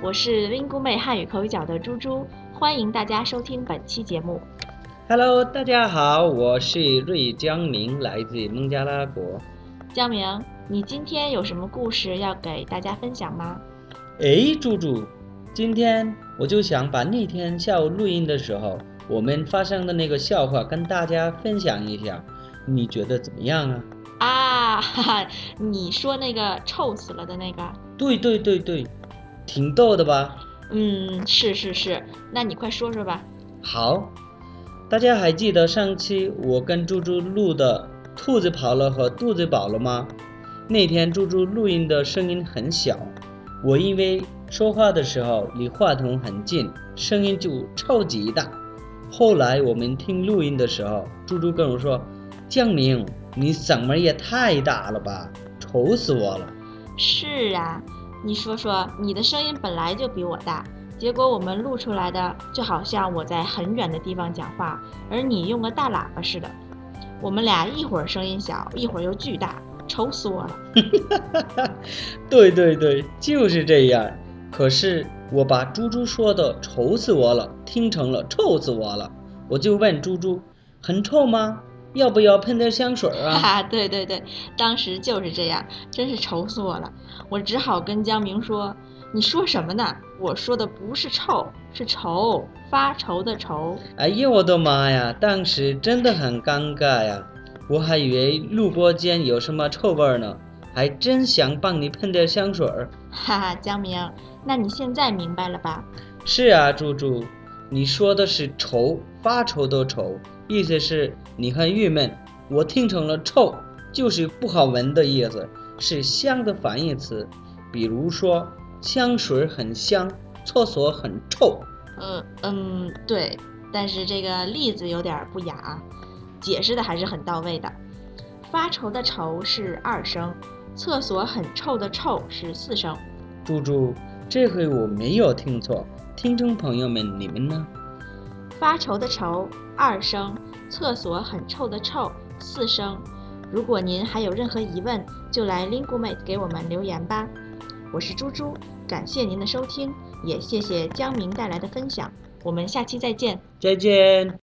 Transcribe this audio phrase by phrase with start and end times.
[0.00, 4.40] 我是 w i n g u 妹汉语口语角的猪猪，欢迎大家收听本期节目。
[5.08, 9.24] Hello，大家好，我是瑞江明，来自孟加拉国。
[9.92, 10.24] 江明，
[10.68, 13.60] 你今天有什么故事要给大家分享吗？
[14.20, 15.02] 哎，猪猪，
[15.52, 18.78] 今天我就想把那天下午录音的时候
[19.08, 22.22] 我们发生的那个笑话跟大家分享一下，
[22.66, 23.82] 你觉得怎么样啊？
[24.20, 25.26] 啊，哈哈，
[25.58, 27.62] 你说那个臭死了的那个？
[27.96, 28.86] 对对对对，
[29.48, 30.36] 挺逗的吧？
[30.70, 33.22] 嗯，是是是，那你快说说吧。
[33.62, 34.12] 好，
[34.90, 40.06] 大家还记得上期我跟猪猪录的“兔子跑了”和“肚子饱了”吗？
[40.68, 42.98] 那天猪猪录音的声音很小，
[43.64, 48.46] 我因为说话的时候离话筒很近，声音就超级大。
[49.10, 51.98] 后来我们听录音的时候，猪猪跟我说
[52.46, 55.26] ：“江明，你嗓门也太大了吧，
[55.58, 56.46] 愁死我了。”
[56.98, 57.82] 是啊，
[58.24, 60.64] 你说说，你的声音本来就比我大，
[60.98, 64.80] 结果我们录出来的就好像我在很远的地方讲话，
[65.10, 66.50] 而你用个大喇叭似的。
[67.20, 70.56] 我们俩一会儿声音小，一会儿又巨大，愁死我了。
[72.28, 74.10] 对对对，就是这样。
[74.50, 79.10] 可是我把猪猪说的“愁死我了”听成了“臭死我了”，
[79.48, 80.40] 我就问猪猪
[80.82, 81.60] ：“很臭吗？
[81.98, 84.22] 要不要喷点香水哈啊 哈，对对对，
[84.56, 86.90] 当时就是这样，真是愁死我了。
[87.28, 88.74] 我只好跟江明说
[89.12, 89.94] ：“你说什么呢？
[90.18, 95.14] 我说的不是臭，是愁，发愁的愁。？”哎呀，我的妈呀！
[95.20, 97.22] 当时真的很尴尬呀，
[97.68, 100.36] 我还以为录播间有什么臭味儿呢，
[100.72, 102.88] 还真想帮你喷点香水儿。
[103.10, 103.98] 哈哈，江明，
[104.44, 105.84] 那你现在明白了吧？
[106.24, 107.24] 是啊，猪猪，
[107.68, 110.16] 你说的是愁，发愁的愁，
[110.48, 112.10] 意思是你很郁闷。
[112.50, 113.54] 我听成了臭，
[113.92, 115.46] 就是不好闻的意思，
[115.78, 117.28] 是香的反义词。
[117.70, 118.48] 比如说，
[118.80, 120.10] 香水很香，
[120.46, 121.60] 厕所很臭。
[121.98, 123.36] 呃嗯，对，
[123.70, 125.82] 但是这个例子有点儿不雅啊，
[126.40, 127.70] 解释的还是很到位的。
[128.50, 130.32] 发愁的愁是二声，
[130.74, 132.96] 厕所很臭的臭是四声。
[133.44, 133.92] 猪猪，
[134.26, 135.86] 这回我没有听错，
[136.16, 137.66] 听众朋友们，你们呢？
[138.58, 140.34] 发愁的愁二声，
[140.68, 142.98] 厕所很臭的臭四声。
[143.52, 147.26] 如果您还有任何疑问，就来 l i n g u m a t e 给我们留言吧。
[147.92, 148.52] 我是猪猪，
[148.86, 152.10] 感谢您的收听，也谢谢江明带来的分享。
[152.42, 153.40] 我们下期再见。
[153.60, 154.36] 再见。